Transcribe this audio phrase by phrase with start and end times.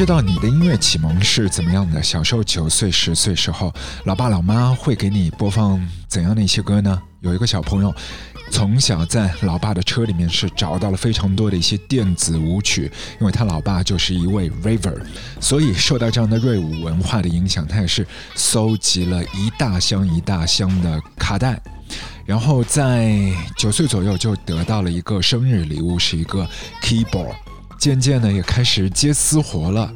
[0.00, 2.02] 知道你的音乐启蒙是怎么样的？
[2.02, 3.70] 小时候九岁、十岁时候，
[4.06, 7.02] 老爸老妈会给你播放怎样的一些歌呢？
[7.20, 7.94] 有一个小朋友，
[8.50, 12.90] 从小在老爸的车里面是找到了非常多的一些电子舞曲，
[13.20, 14.98] 因为他老爸就是一位 raver，
[15.38, 21.60] 所以受到这样的瑞舞文化的影响，他也是搜集了一大箱一大箱的卡带，
[22.24, 23.20] 然后在
[23.54, 26.48] 九岁左右就得到了一个生日礼物，是一个
[26.82, 27.34] keyboard。
[27.80, 29.90] 渐渐的也开始接私活了，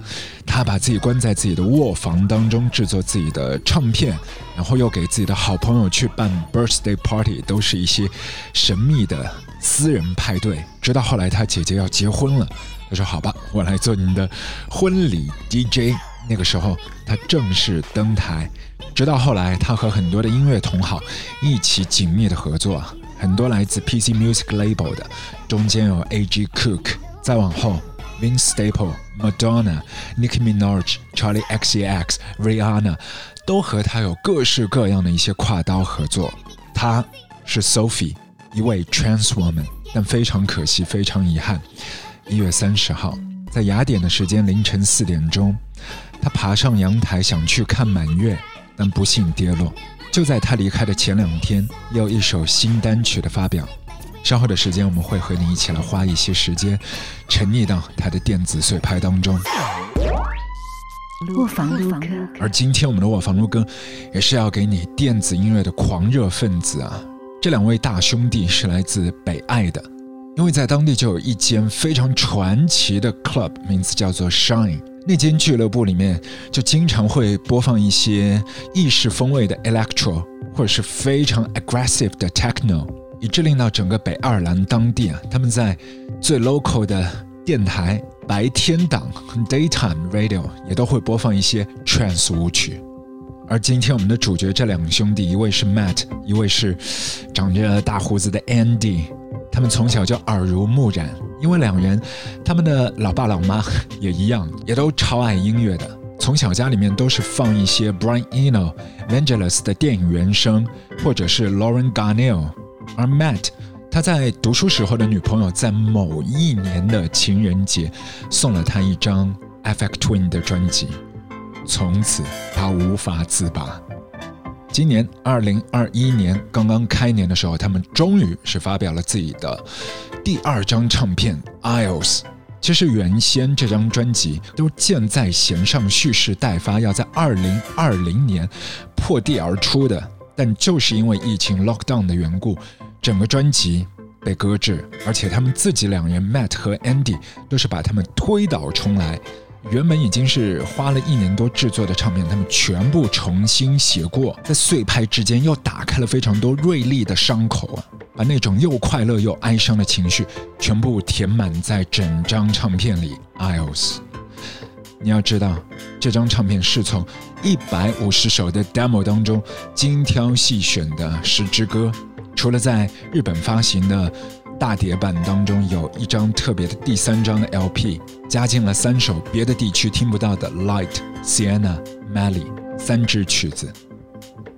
[0.46, 4.18] 他把自己关在自己的卧房当中制作自己的唱片，
[4.56, 8.08] 然后又给自己的好朋友去办 birthday party，都是一些
[8.54, 9.30] 神秘的
[9.60, 10.64] 私人派对。
[10.80, 12.48] 直到后来他姐姐要结婚了，
[12.88, 14.28] 他说：“好吧，我来做您的
[14.70, 15.94] 婚礼 DJ。”
[16.26, 18.50] 那个时候他正式登台。
[18.94, 20.98] 直到后来，他和很多的音乐同好
[21.42, 22.82] 一起紧密的合作，
[23.18, 25.06] 很多来自 PC Music Label 的，
[25.46, 26.46] 中间有 A.G.
[26.46, 27.03] Cook。
[27.24, 27.80] 再往后
[28.20, 29.80] ，Vince Staple、Madonna、
[30.18, 32.98] Nicki Minaj、Charlie XCX、Rihanna
[33.46, 36.30] 都和他有各式各样的一些跨刀合作。
[36.74, 37.02] 他
[37.46, 38.14] 是 Sophie，
[38.52, 41.58] 一位 Trans woman，但非常可惜，非常遗憾。
[42.28, 43.18] 一月三十号，
[43.50, 45.56] 在雅典的时间凌晨四点钟，
[46.20, 48.38] 他爬上阳台想去看满月，
[48.76, 49.72] 但不幸跌落。
[50.12, 53.66] 就在他离开的前两天，又一首新单曲的发表。
[54.24, 56.76] 稍后的时间，我们会和你一起来花一些时间，
[57.28, 59.38] 沉溺到他的电子碎拍当中。
[61.36, 62.06] 卧房录歌，
[62.40, 63.64] 而今天我们的卧房录歌，
[64.14, 67.00] 也是要给你电子音乐的狂热分子啊！
[67.40, 69.82] 这两位大兄弟是来自北爱的，
[70.38, 74.80] 因为在当地就有一间非常传奇的 club，名字叫做 Shine。
[75.06, 76.18] 那间俱乐部里面
[76.50, 80.24] 就经常会播放一些意式风味的 electro，
[80.54, 82.86] 或者是非常 aggressive 的 techno。
[83.20, 85.76] 以致令到整个北爱尔兰当地啊，他们在
[86.20, 87.10] 最 local 的
[87.44, 89.10] 电台白天档
[89.48, 92.80] daytime radio 也都会播放一些 trance 舞曲。
[93.46, 96.76] 而今天我们的主角这两个兄弟，一位是 Matt，一位是
[97.34, 99.02] 长着大胡子的 Andy。
[99.52, 101.08] 他们从小就耳濡目染，
[101.40, 102.00] 因为两人
[102.44, 103.62] 他们的老爸老妈
[104.00, 105.98] 也一样，也都超爱音乐的。
[106.18, 108.72] 从小家里面都是放一些 Brian Eno、
[109.10, 110.66] Vangelis 的电影原声，
[111.04, 112.48] 或者是 Lauren Garnell。
[112.96, 113.48] 而 Matt，
[113.90, 117.90] 他在读书时候的女朋友，在某一年的情人节
[118.30, 119.34] 送了他一张
[119.64, 120.88] Effect Twin 的专辑，
[121.66, 122.22] 从此
[122.54, 123.80] 他无法自拔。
[124.70, 129.64] 今年二零二一年刚刚开年的时候，他们终于是发表了自己的
[130.24, 132.18] 第二张唱片《Isles》。
[132.60, 138.48] 其实原先这张专辑都箭在弦上，蓄势待发，要在二零二零年
[138.96, 140.10] 破地而出的。
[140.36, 142.58] 但就是因为疫情 lockdown 的缘故，
[143.00, 143.86] 整个专辑
[144.20, 147.18] 被搁置，而且他们自己两人 Matt 和 Andy
[147.48, 149.20] 都是把他们推倒重来。
[149.70, 157.84] 原本已经是花了一年多制作的唱片，他们全部重新写过，在碎拍之间又打开了非常多锐利的伤口啊，
[158.14, 160.26] 把那种又快乐又哀伤的情绪
[160.58, 163.16] 全部填满在整张唱片里。
[163.38, 164.03] Isles。
[165.00, 165.56] 你要知道，
[166.00, 167.04] 这张唱片是从
[167.42, 169.42] 一百五十首的 demo 当中
[169.74, 171.92] 精挑细选的十支歌。
[172.34, 174.12] 除了在日本发行的
[174.58, 181.78] 大碟版当中有一张特别的第三张的 LP，加进了三首别的地区听不到的 Light、Sienna、
[182.12, 182.46] Melly
[182.78, 183.72] 三支曲子。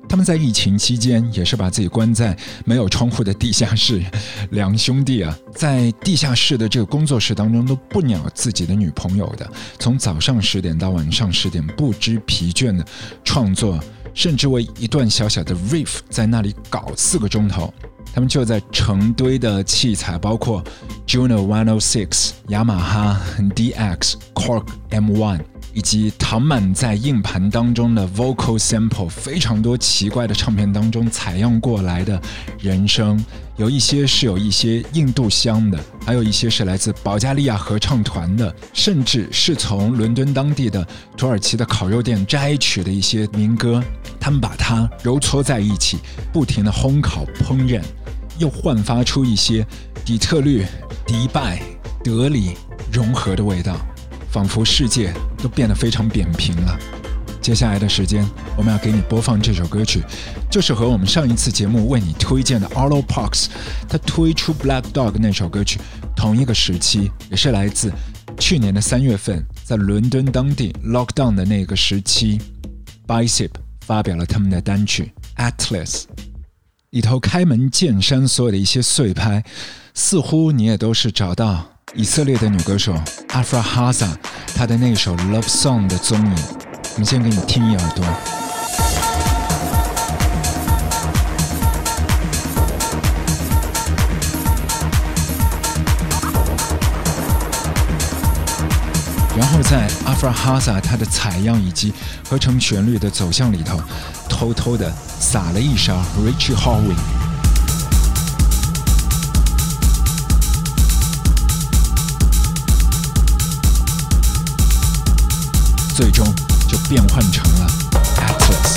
[0.09, 4.03] 他们在疫情期间也是把自己关在没有窗户的地下室，
[4.51, 12.85] 两兄弟啊，在地下室的这个工作室当中都不鸟自己的女朋友的，从早上十点到晚上十点不知疲倦的
[13.25, 13.79] 创作，
[14.15, 17.73] 甚至为一段小小的 riff 在那里搞四个钟头。
[18.15, 20.65] 他们就在成堆的器材，包括
[21.07, 23.21] Juno One O Six、雅马哈
[23.55, 25.41] DX、Cork M One。
[25.77, 32.19] 以及唐满在硬盘当中的 vocal sample，非常多奇怪的唱片当中采样过来的
[32.59, 33.23] 人声，
[33.59, 40.83] 有一些是有一些印度香的，还有一些是来自保加利亚合唱团的，甚至是从伦敦当地的
[41.15, 43.85] 土耳其的烤肉店摘取的一些民歌，
[44.19, 45.99] 他们把它揉搓在一起，
[46.33, 47.83] 不停的烘烤烹饪，
[48.39, 49.63] 又焕发出一些
[50.07, 50.65] 底特律、
[51.07, 51.61] 迪拜、
[52.03, 52.53] 德里
[52.91, 53.77] 融合的味道。
[54.37, 56.79] 仿佛世界都变得非常扁平了。
[57.41, 58.23] 接下来的时间，
[58.55, 60.03] 我们要给你播放这首歌曲，
[60.51, 63.47] 就是和我们上一次节目为你推荐的 Arlo Parks
[63.89, 65.81] 他推出 Black Dog 那首歌曲
[66.15, 67.91] 同一个时期，也是来自
[68.39, 72.39] 去年的三月份，在伦敦当地 Lockdown 的那个时期
[73.07, 73.53] ，Bicep
[73.87, 76.03] 发表了他们的单曲 Atlas，
[76.91, 79.43] 里头开门见山所有的一些碎拍，
[79.95, 81.76] 似乎你也都是找到。
[81.95, 82.95] 以色列的女歌手
[83.29, 84.09] Afra Haza，
[84.55, 86.35] 她的那首《Love Song》的踪影。
[86.95, 88.05] 我们先给你听一耳朵。
[99.37, 101.95] 然后在阿弗拉哈萨她的采样以及
[102.29, 103.81] 合成旋律的走向里头，
[104.29, 106.97] 偷偷的撒了一勺 Richie Hawley，
[115.97, 116.27] 最终
[116.69, 117.67] 就变换成了
[118.19, 118.76] Atlas。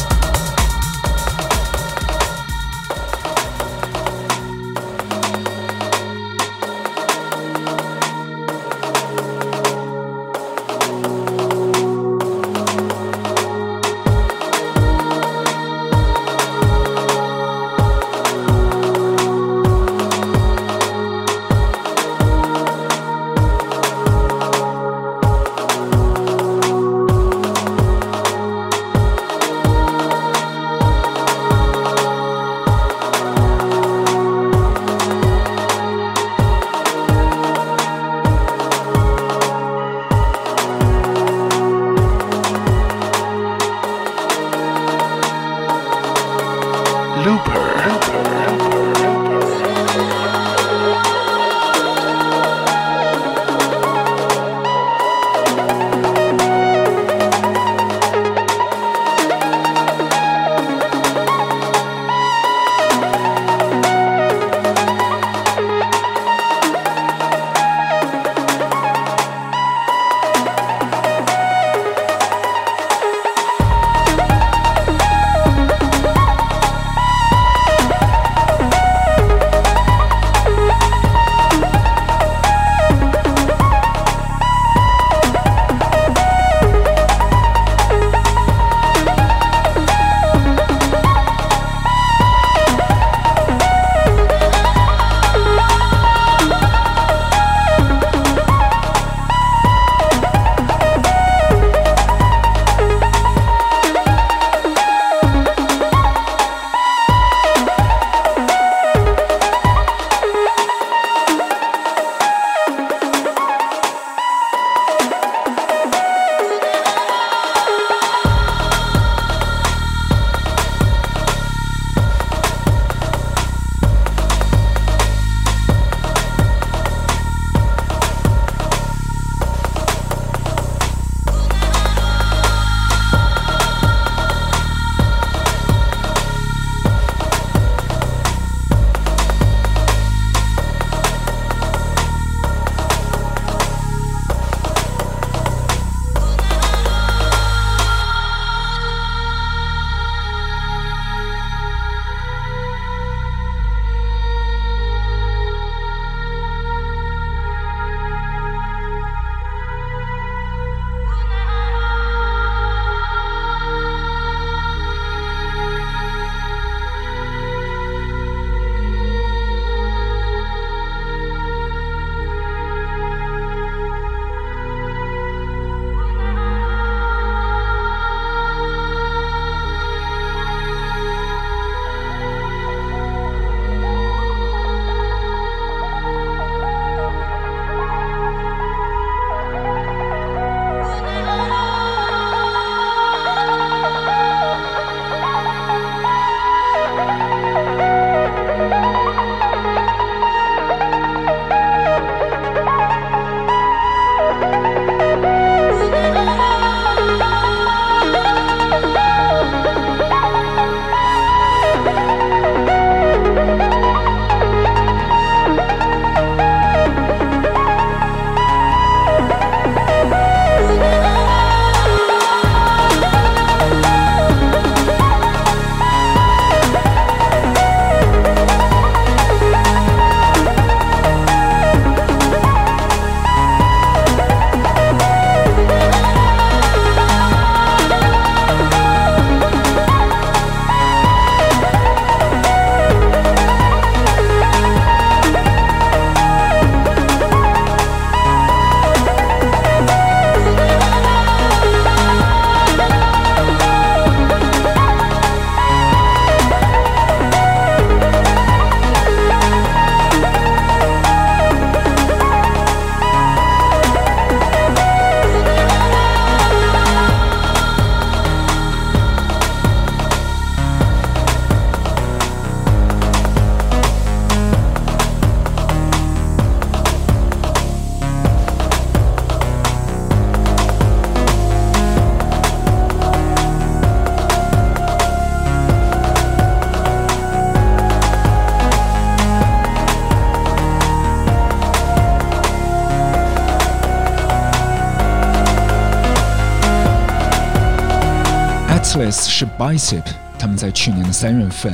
[299.59, 300.05] Bicep，
[300.39, 301.73] 他们在去年的三月份，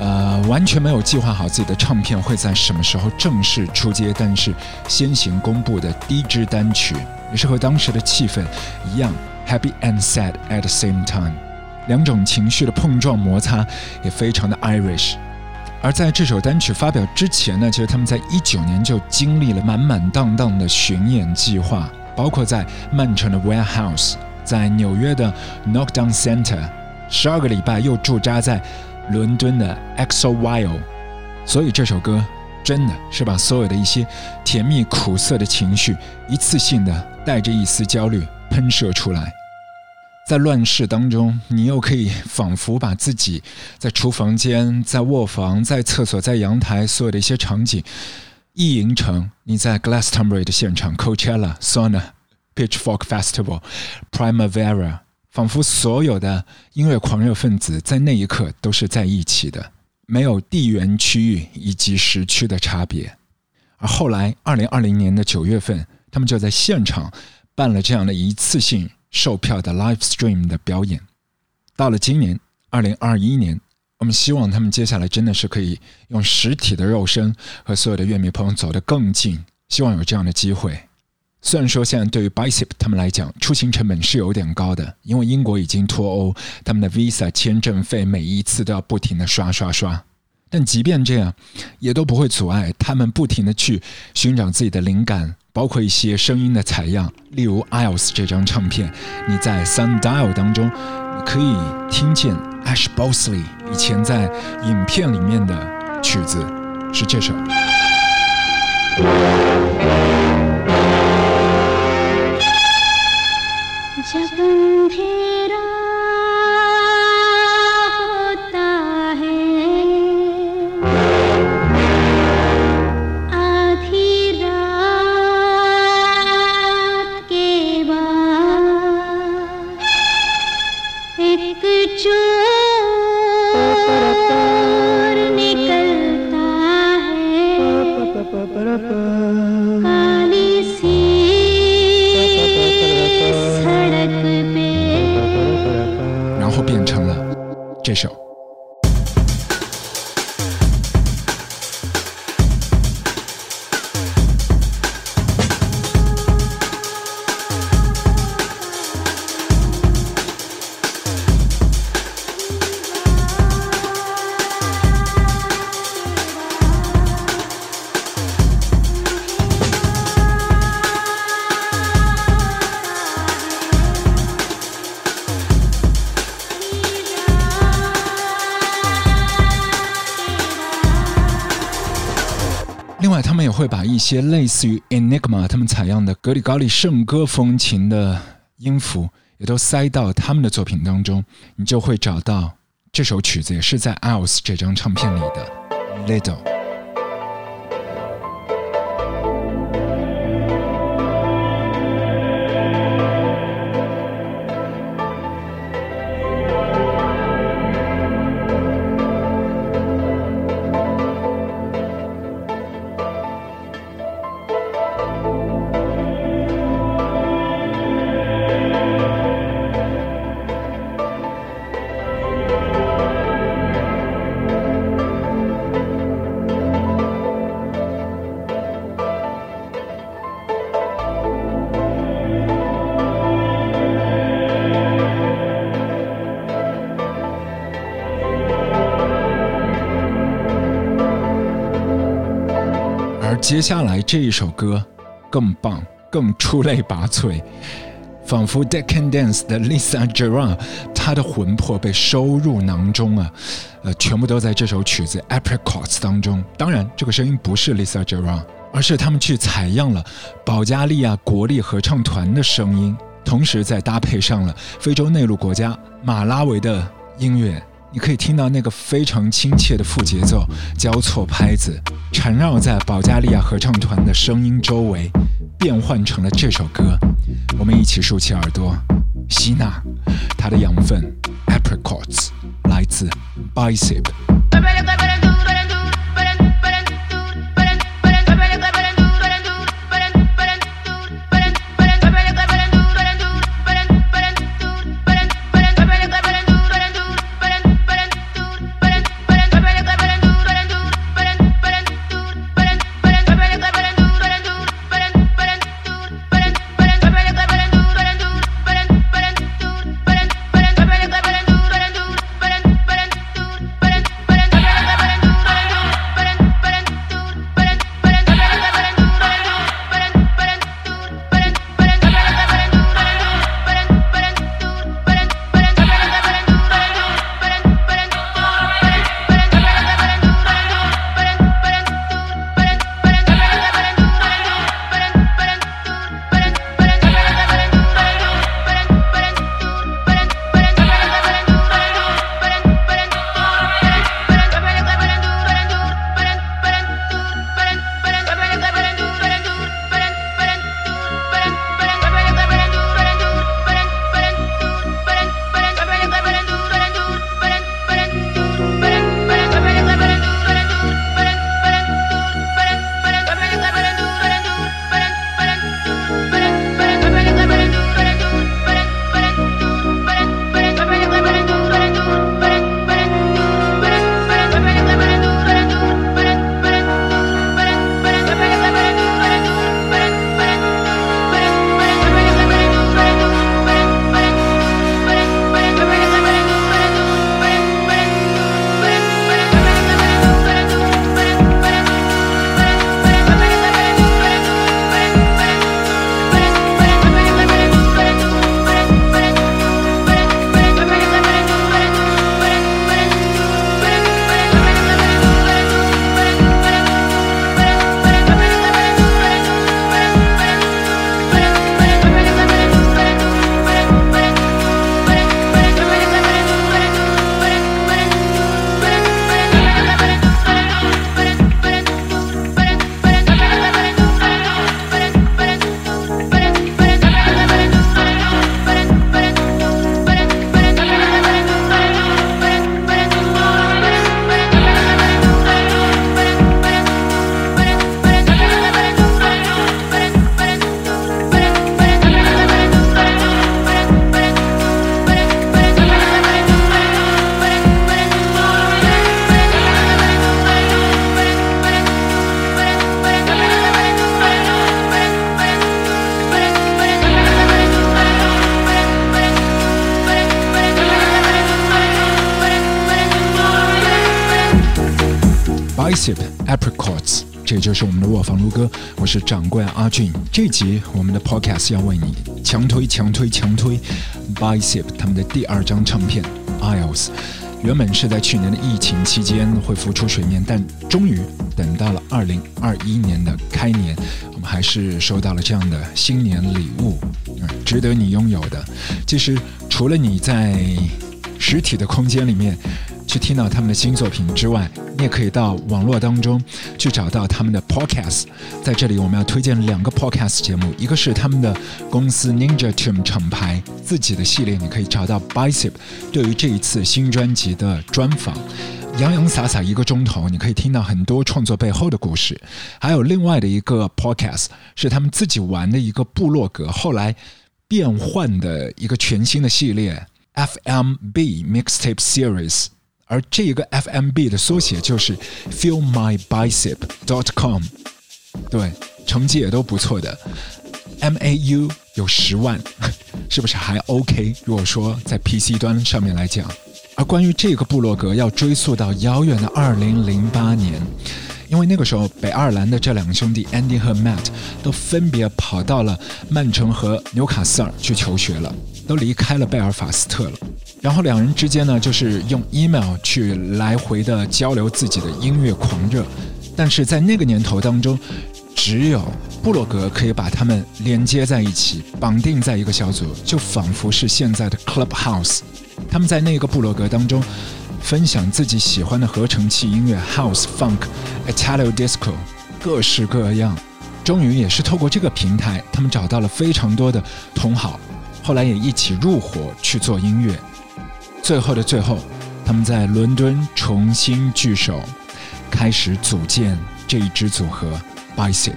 [0.00, 4.54] 呃，完全没有计划好自己的唱片会在什么时候正式出街，但是
[4.88, 6.96] 先行公布的第一支单曲，
[7.30, 8.42] 也是和当时的气氛
[8.90, 9.12] 一样
[9.46, 11.32] ，Happy and Sad at the same time，
[11.86, 13.66] 两种情绪的碰撞摩擦，
[14.02, 15.16] 也非常的 Irish。
[15.82, 24.14] 而在这首单曲发表之前呢，其实他们在一九年就经历了满满当当的巡演计划，包括在曼城的 Warehouse，
[24.44, 25.32] 在纽约的
[25.66, 26.60] Knockdown Center，
[27.12, 28.60] 十二个礼拜又驻扎在
[29.10, 30.80] 伦敦的 EXO Wild。
[31.44, 32.24] 所以这首歌
[32.64, 34.06] 真的是把所有的一些
[34.44, 35.94] 甜蜜苦涩的情绪，
[36.26, 39.30] 一次性的带着一丝焦虑喷射出来。
[40.26, 43.42] 在乱世当中，你又可以仿佛把自己
[43.76, 47.82] 在厨房间、在卧房、在厕所、在阳台所有的一些场景，
[48.54, 52.02] 意淫成你在 Glastonbury 的现场、Coachella、Sauna、
[52.54, 53.60] Pitchfork Festival、
[54.12, 55.00] Primavera，
[55.32, 59.72] 仿佛所有的音乐狂热分子在那一刻都是在一起的，
[60.06, 63.12] 没有地缘区域以及时区的差别。
[63.78, 67.12] 而后来，二零二零年的九月份，他们就在现场
[67.54, 68.88] 办了这样的一次性。
[69.12, 70.98] 售票的 live stream 的表演，
[71.76, 73.60] 到了今年二零二一年，
[73.98, 80.80] 我们希望他们接下来真的是可以用实体的肉身和所有的乐迷朋友走得更近，希望有这样的机会。
[81.42, 86.34] 虽然说现在对于 Bicep 他们来讲，出行成本是有点高的，因为英国已经脱欧，
[86.64, 90.02] 他们的 Visa 签证费每一次都要不停的刷刷刷。
[90.48, 91.34] 但即便这样，
[91.78, 93.82] 也都不会阻碍他们不停的去
[94.14, 95.34] 寻找自己的灵感。
[95.54, 98.90] 包括一些声音的采样，例如《Isles》这张唱片，
[99.28, 100.70] 你在《Sundial》当中，
[101.26, 101.54] 可以
[101.90, 102.34] 听见
[102.64, 104.30] Ash Bosley 以前在
[104.64, 106.38] 影片里面的曲子，
[106.90, 107.34] 是这首。
[114.10, 188.20] จะเ也会把一些类似于 Enigma 他们采样的格里高利圣歌风情的
[188.58, 189.08] 音符，
[189.38, 191.24] 也都塞到他们的作品当中，
[191.56, 192.52] 你就会找到
[192.92, 195.52] 这首曲子也是在 Else 这张唱片里的
[196.06, 196.61] Little。
[243.62, 244.84] 下来这一首歌
[245.30, 247.40] 更棒，更出类拔萃，
[248.26, 250.58] 仿佛《Dead Can Dance》的 Lisa Gerard，
[250.92, 253.30] 她的魂魄被收入囊中啊，
[253.84, 256.42] 呃，全部都在这首曲子《Apricots》当中。
[256.58, 258.42] 当然，这个声音不是 Lisa Gerard，
[258.72, 260.04] 而是他们去采样了
[260.44, 266.84] 保加利亚国立合唱团的声音，同时再搭配上了非洲内陆国家马拉维的
[267.18, 267.62] 音乐。
[267.92, 270.46] 你可以听到那个非常亲切的副节奏，
[270.78, 271.78] 交错拍子
[272.10, 275.10] 缠绕在保加利亚合唱团的声音周围，
[275.58, 276.98] 变换成了这首歌。
[277.58, 278.74] 我们一起竖起耳朵，
[279.28, 279.70] 吸纳
[280.38, 281.02] 它的养分。
[281.46, 282.28] Apricots
[282.70, 283.10] 来自
[283.54, 284.04] Bicep。
[284.50, 285.31] Bicep
[467.62, 468.68] 就是我们的卧房如歌。
[468.96, 470.12] 我是掌柜阿俊。
[470.32, 473.78] 这集我们的 Podcast 要为你强推、强推、强推
[474.34, 476.24] Bicep 他们的第二张唱片
[476.60, 477.10] Isles。
[477.62, 481.20] 原本是在去年的疫情期间会浮出水面，但终于
[481.54, 483.94] 等到了二零二一年的开年，
[484.32, 486.98] 我们还是收到了这样的新年礼物，
[487.64, 488.60] 值得你拥有的。
[489.06, 489.38] 其实
[489.70, 490.58] 除了你在
[491.38, 492.58] 实体的空间里面。
[493.04, 496.42] 去听到他们的新作品之外，你也可以到网络当中
[496.78, 498.24] 去找到他们的 podcast。
[498.62, 501.56] 在这里，我们要推荐两个 podcast 节目，一个是他们的
[501.90, 505.72] 公司 Ninja Team 厂牌自己的系列，你可以找到 Bicep
[506.12, 508.36] 对于这一次新专辑的专访，
[508.98, 512.40] 洋洋洒洒一个钟头，你可以听到很多创作背后的故事。
[512.80, 517.16] 还有另外的一个 podcast 是他们自己玩的一个部落格，后来
[517.66, 522.66] 变换的一个全新的系列 FMB Mixtape Series。
[523.12, 525.14] 而这个 FMB 的缩写就是
[525.50, 527.62] FeelMyBicep.com，
[528.50, 528.72] 对，
[529.06, 530.18] 成绩也都不错的
[531.02, 532.58] ，MAU 有十万，
[533.28, 534.34] 是不是还 OK？
[534.46, 536.50] 如果说在 PC 端上面来讲，
[536.94, 540.80] 而关于这个部落格，要追溯到遥远的2008年，
[541.50, 544.28] 因为那个时候北爱尔兰的这两个兄弟 Andy 和 Matt
[544.62, 548.54] 都分别跑到了曼城和纽卡斯尔去求学了，
[548.86, 550.32] 都离开了贝尔法斯特了。
[550.80, 556.04] 然后两人之间呢，就是用 email 去来回的交流自己的音乐狂热，
[556.56, 557.98] 但是在那个年头当中，
[558.54, 559.00] 只有
[559.42, 565.40] 布洛格可以把他们连接在一起，绑定在一个小组，就仿佛是现在的 Clubhouse。
[565.90, 567.22] 他们在那个部落格当中，
[567.80, 570.78] 分享自己喜欢的合成器音乐，House、Funk、
[571.28, 572.12] Italo Disco，
[572.60, 573.56] 各式各样。
[574.04, 577.02] 终于也是透过这个平台，他们找到了非常多的
[577.34, 577.78] 同好，
[578.22, 580.38] 后来也一起入伙去做音乐。
[581.22, 581.98] 最后的最后，
[582.44, 584.80] 他们在伦敦重新聚首，
[585.50, 587.80] 开始组建这一支组合
[588.16, 588.54] Bicep。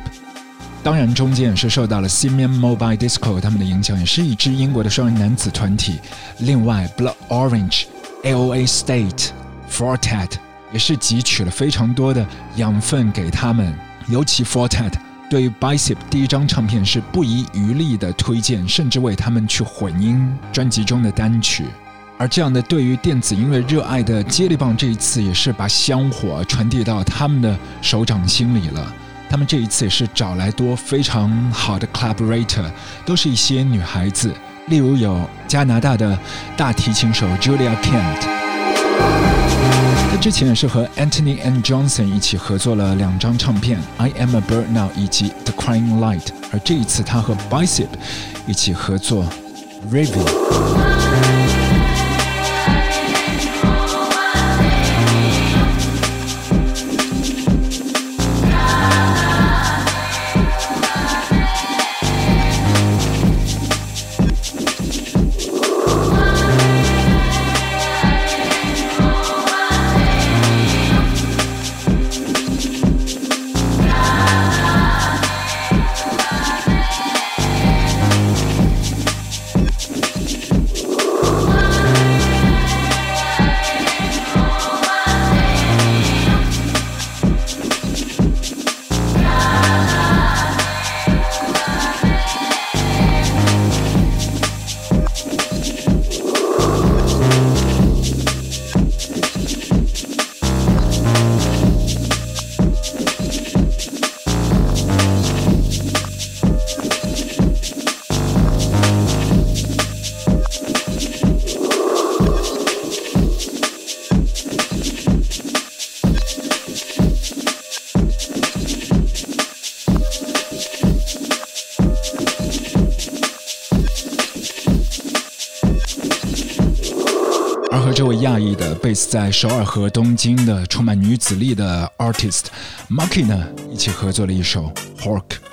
[0.84, 6.00] 当然，中间也是受到了 Simian Mobile Disco 他们的影响，也是一支英国的双人男子团体。
[6.38, 7.86] 另外，Blood Orange、
[8.24, 8.66] A.O.A.
[8.66, 9.30] State、
[9.72, 10.30] Fortet
[10.72, 12.24] 也是汲取了非常多的
[12.58, 13.76] 养分给他们。
[14.08, 14.94] 尤其 Fortet
[15.30, 21.66] 对于 Bicep 第一张唱片是不遗余力的推荐，甚至为他们去混音专辑中的单曲。
[22.18, 28.94] 而这样的对于电子音乐热爱的接力棒，这一次也是把香火传递到他们的手掌心里了。
[29.28, 32.72] 他们这一次也是找来多非常好的 collaborator，
[33.06, 34.32] 都是一些女孩子，
[34.68, 36.18] 例如有加拿大的
[36.56, 38.45] 大提琴手 Julia Kent，
[40.18, 47.90] 之前是和 Anthony and Johnson 一起合作了两张唱片《I Am a Bird Now》以及《The Crying Light》，而这一次他和 Bicep
[48.48, 49.26] 一起合作
[49.94, 50.24] 《River》。
[128.94, 132.46] 在首尔和东京的充满女子力的 artist
[132.90, 135.45] Maki 呢，一起合作了一首 Hawk。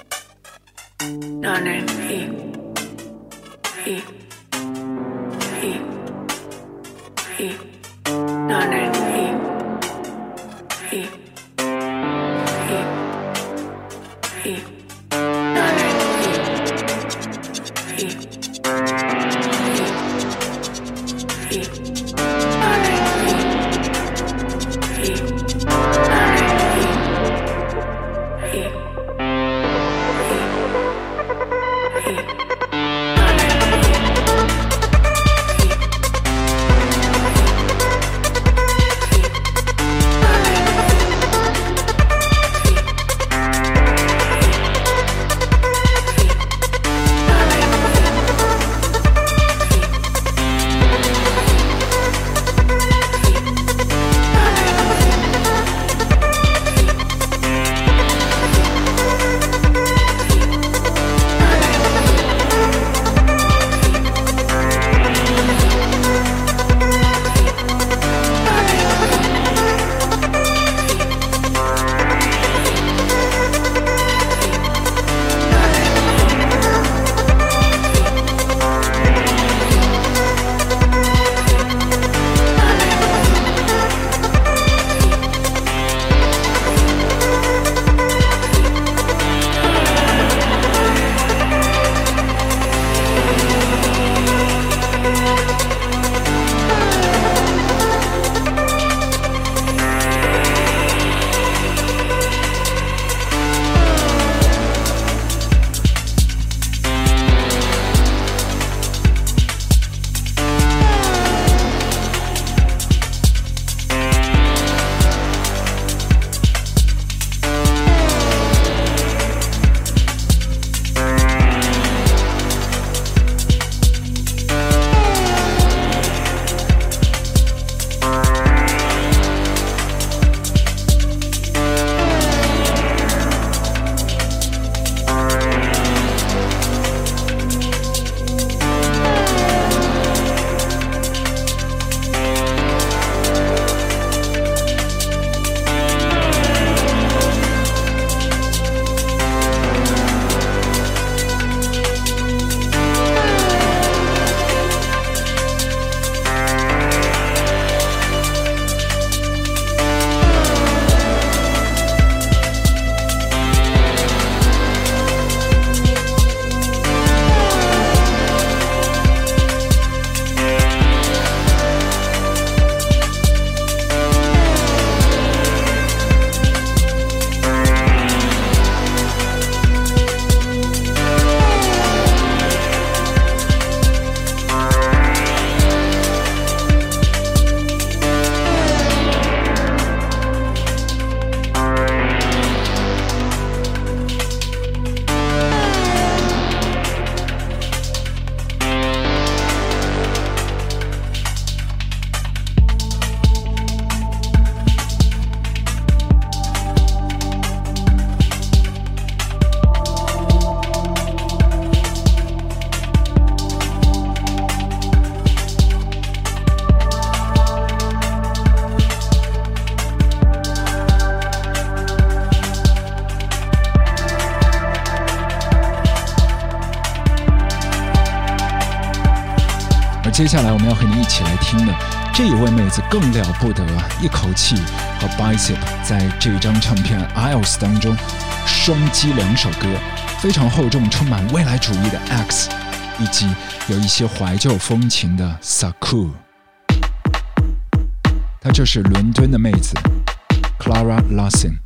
[232.93, 233.65] 更了不得，
[234.03, 234.55] 一口气
[235.01, 237.97] 和 Bicep 在这张唱片《Isles》当中
[238.45, 239.67] 双击两首歌，
[240.19, 242.51] 非常厚重、充满未来主义的《X》，
[243.03, 243.27] 以及
[243.69, 246.11] 有一些怀旧风情的《Saku》。
[248.43, 249.73] 她就是伦敦的妹子
[250.59, 251.62] Clara Lawson。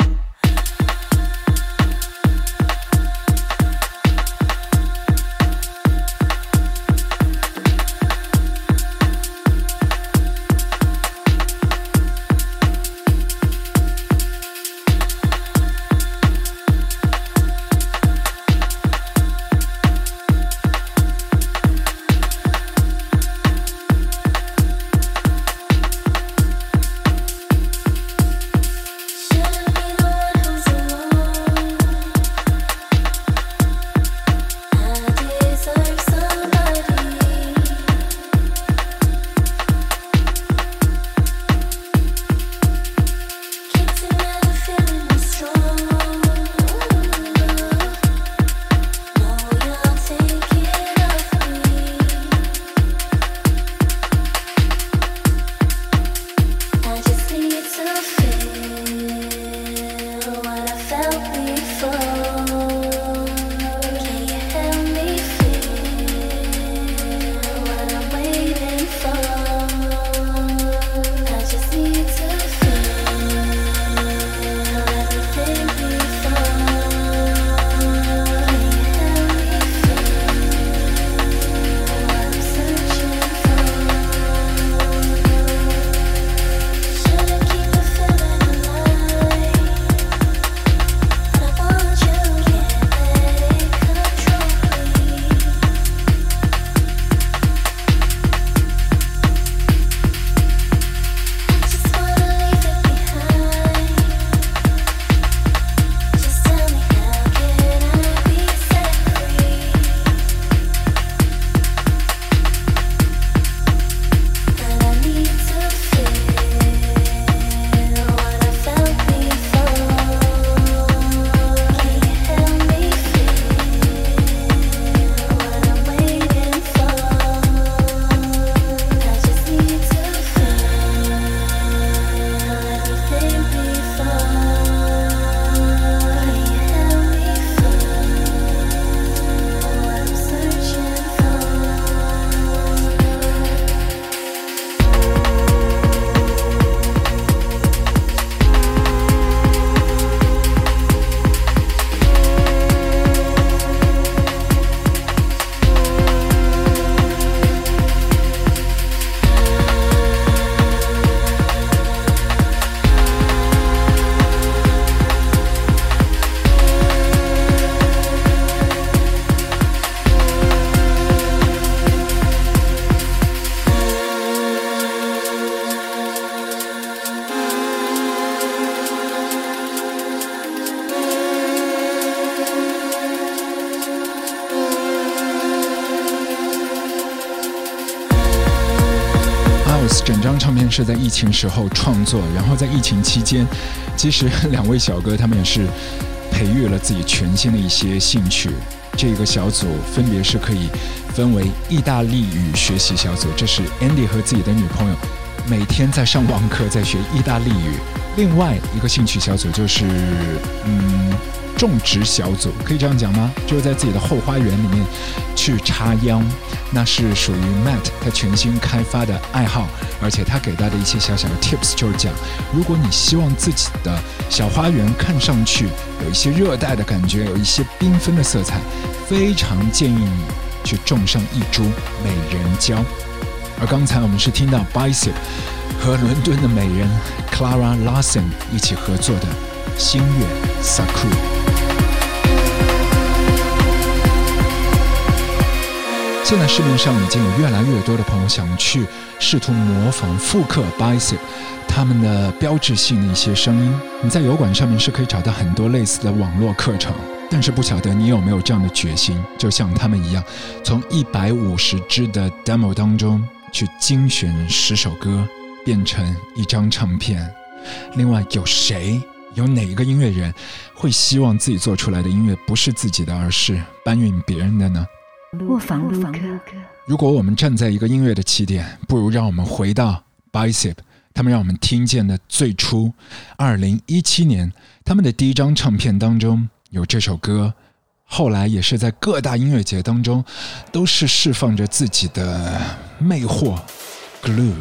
[190.76, 193.46] 是在疫情时候创作，然后在疫情期间，
[193.96, 195.66] 其实 两位小哥他们也是
[196.30, 198.50] 培育了自己全新的一些兴趣。
[198.94, 200.68] 这个小组分别是可以
[201.14, 204.94] 分为意大利语学习小组，这是 Andy 和自己的女朋友
[205.48, 207.78] 每天在上网课在学意大利语。
[208.16, 209.86] 另外一个兴趣小组就是
[210.66, 211.12] 嗯。
[211.58, 213.32] 种植小组可以这样讲吗？
[213.46, 214.84] 就是在自己的后花园里面
[215.34, 216.22] 去插秧，
[216.76, 219.66] 那是属于 Matt 他全新开发的爱好，
[220.02, 222.12] 而且他给到的一些小小的 tips 就是讲，
[222.52, 225.70] 如果你希望自己的小花园看上去
[226.04, 228.60] 有一些热带的感觉，有一些缤纷的色彩，
[229.08, 230.20] 非常建议你
[230.64, 231.62] 去种上一株
[232.04, 232.76] 美人蕉。
[233.58, 235.14] 而刚才我们是听到 Bicep
[235.80, 236.86] 和伦敦的美人
[237.32, 239.26] Clara Lawson 一起合作的
[239.78, 240.26] 星月
[240.62, 241.45] Saku。
[246.28, 248.84] 现在市面上已经有越来越多的朋友想去
[249.20, 251.20] 试图模仿复刻 Bicep
[251.68, 253.72] 他们的标志性的一些声音。
[254.02, 256.92] 你在油管上面是可以找到很多类似的网络课程，
[257.30, 260.24] 但是不晓得你有没有这样的决心，就像他们一样，
[260.64, 265.24] 从一百五十支的 demo 当中去精选十首歌，
[265.64, 267.24] 变成一张唱片。
[267.94, 269.00] 另外，有谁
[269.34, 270.34] 有哪一个音乐人
[270.74, 274.84] 会希望自己做出来的音乐不是自己的，而是搬运别人的呢？
[275.48, 276.18] 卧房录歌。
[276.86, 280.76] 如果我们站在一个音乐的起点，不如让我们回到 Bicep，
[281.12, 282.92] 他们让我们听见的最初，
[283.36, 284.52] 二零一七年
[284.84, 287.52] 他们的第一张唱片当中有这首歌，
[288.04, 290.24] 后来也是在各大音乐节当中
[290.70, 292.60] 都是释放着自己的
[292.98, 293.58] 魅惑
[294.22, 294.54] ，Glue。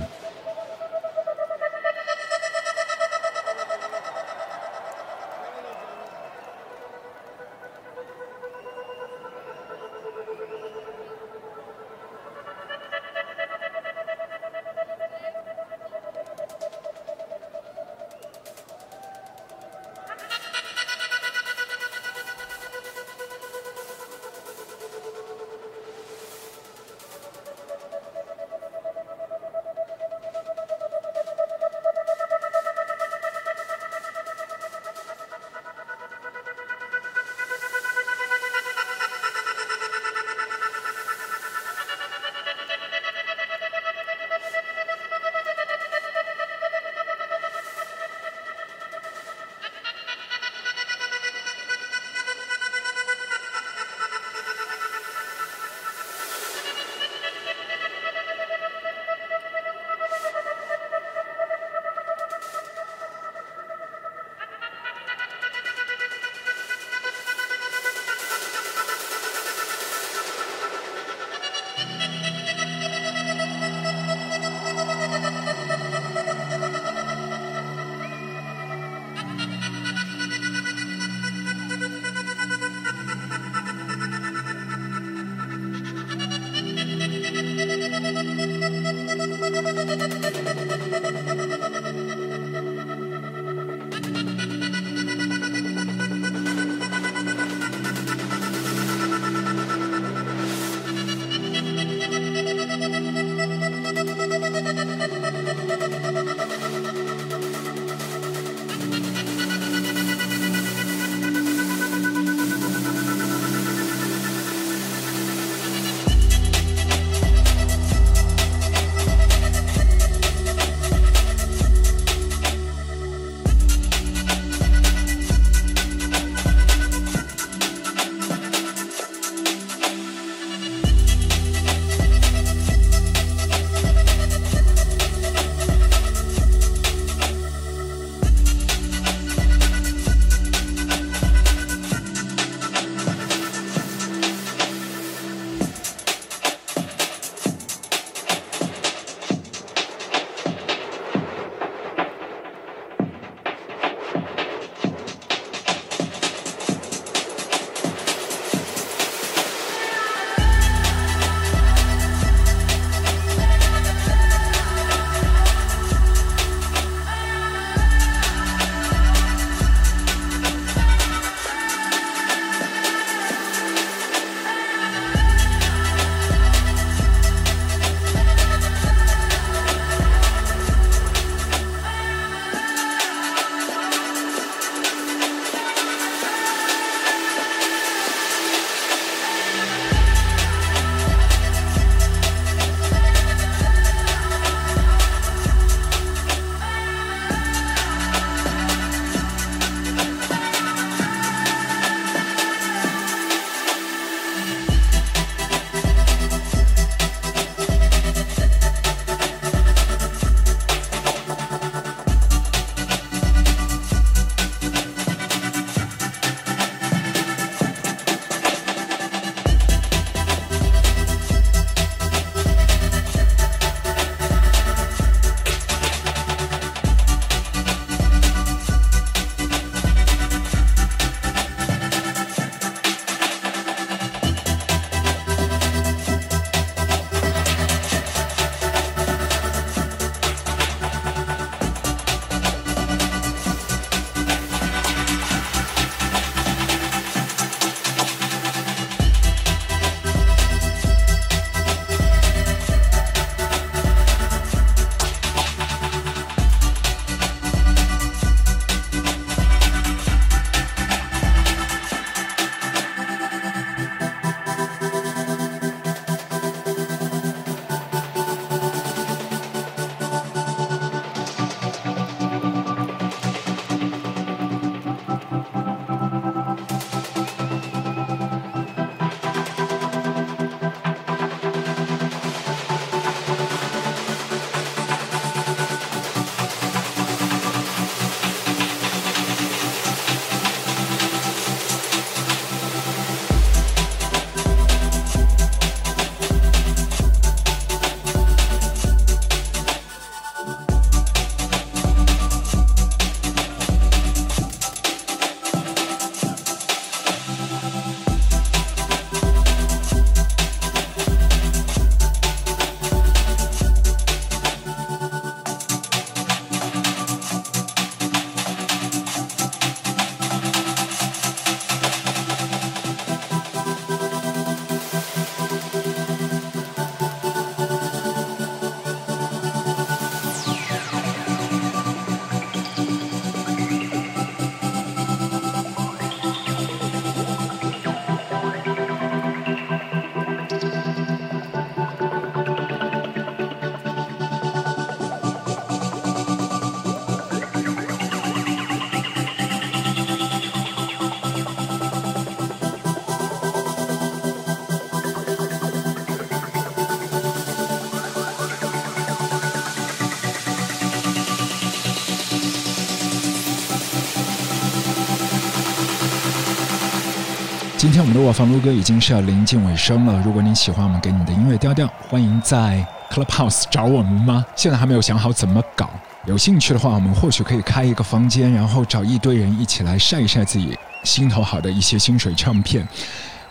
[367.85, 370.19] 今天我们的卧房撸歌已经是要临近尾声了。
[370.25, 374.43] 如果你喜欢我们给你的音乐调调，欢迎在 Clubhouse 找我们吗？
[374.55, 375.91] 现在还没有想好怎么搞。
[376.25, 382.87] 有兴趣的话，我们或许可以开一个房间，然后找一堆人一起来晒一晒自己心头好的一些薪水唱片。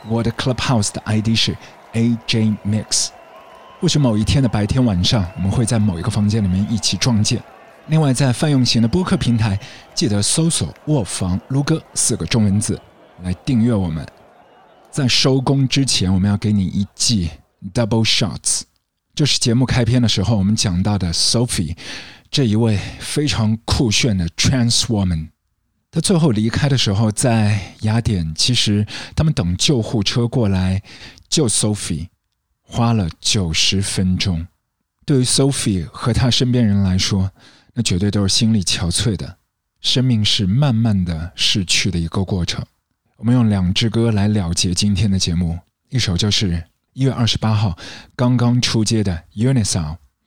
[0.08, 1.56] 我的 Clubhouse 的 ID 是
[1.92, 3.10] AJ Mix。
[3.78, 7.40] 或许某一天的白天晚上，我们会在某一个房间里面一起撞见。
[7.86, 9.56] 另外，在泛用型的播客平台，
[9.94, 12.76] 记得搜索“卧房撸歌”四个中文字
[13.22, 14.04] 来订阅我们。
[14.94, 17.28] 在收工之前，我们要给你一记
[17.74, 18.60] double shots。
[19.12, 21.76] 这是节目开篇的时候我们讲到的 Sophie
[22.30, 25.30] 这一位非常酷炫的 trans woman。
[25.90, 28.86] 她最后离开的时候，在雅典，其实
[29.16, 30.80] 他们等救护车过来
[31.28, 32.06] 救 Sophie，
[32.62, 34.46] 花了九十分钟。
[35.04, 37.32] 对于 Sophie 和她身边人来说，
[37.72, 39.38] 那绝对都是心力憔悴的。
[39.80, 42.64] 生命是慢慢的逝去的一个过程。
[43.16, 45.56] 我们用两支歌来了结今天的节目，
[45.88, 46.62] 一首就是
[46.94, 47.76] 一月二十八号
[48.16, 49.82] 刚刚出街的《UNISON，》，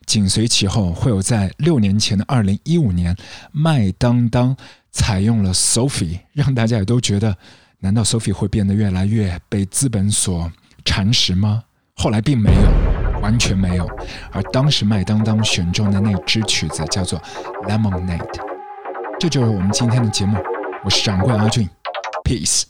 [0.06, 3.14] 紧随其后会有在六年前的二零一五年，
[3.52, 4.56] 麦当当
[4.90, 7.38] 采用了 Sophie，让大家也都觉得，
[7.80, 10.50] 难道 Sophie 会变得越来越被资本所
[10.86, 11.66] 蚕食吗？
[11.96, 13.86] 后来并没有，完全没有。
[14.32, 17.20] 而当时麦当当选中的那支曲子叫做
[17.68, 18.18] 《Lemonade》，
[19.20, 20.38] 这就是我们今天的节目。
[20.86, 21.68] 我是掌柜阿俊
[22.24, 22.64] ，Peace。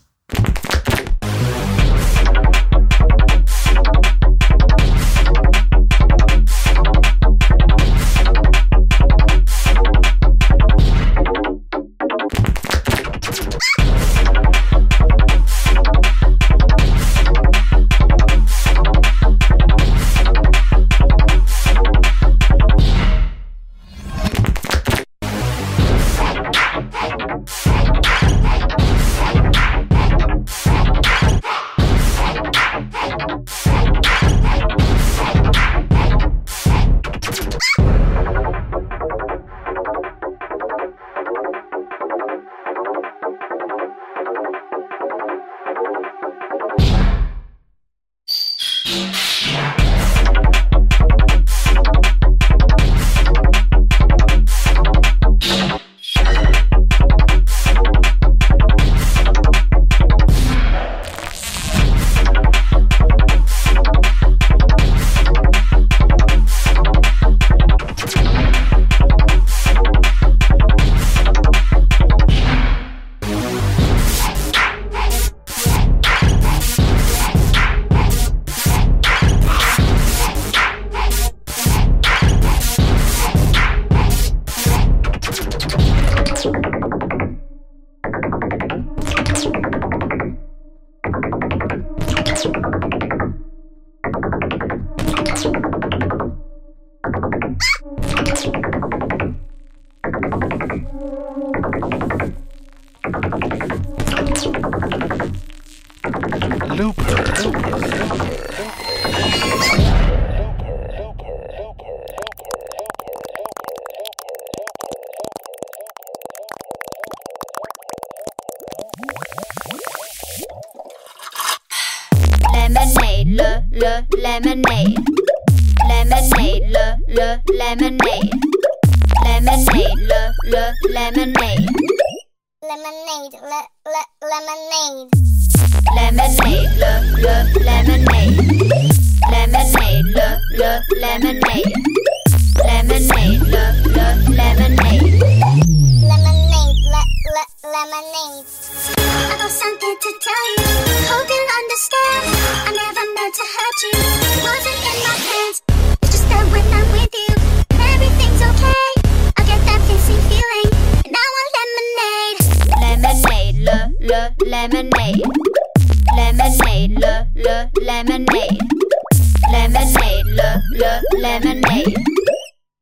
[170.78, 171.94] Le, le, lemonade.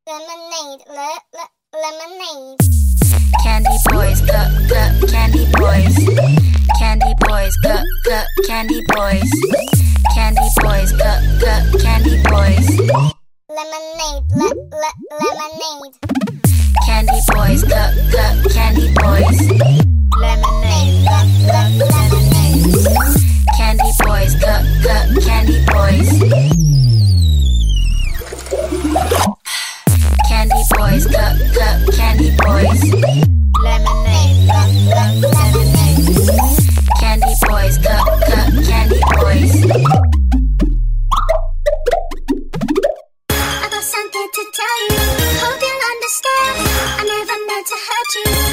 [0.05, 1.45] Lemonade, le, le,
[1.81, 2.57] lemonade.
[3.43, 5.95] Candy boys, cup, cup, candy boys.
[6.77, 9.31] Candy boys, cup, cup, candy boys.
[10.13, 12.69] Candy boys, cup, cup, candy boys.
[13.49, 15.95] Lemonade, le, le, lemonade.
[16.85, 19.39] Candy boys, cup, cup, candy boys.
[20.21, 21.19] Lemonade, le,
[21.49, 22.77] le, lemonade.
[23.57, 26.86] Candy boys, cup, cup, candy boys.
[28.87, 32.81] Candy boys, cup, cup, candy boys.
[33.61, 35.35] Lemonade, lemonade.
[36.97, 39.65] Candy boys, cup, cup, candy boys.
[43.29, 44.99] I got something to tell you.
[45.43, 46.55] Hope you'll understand.
[46.87, 48.46] I never meant to hurt you.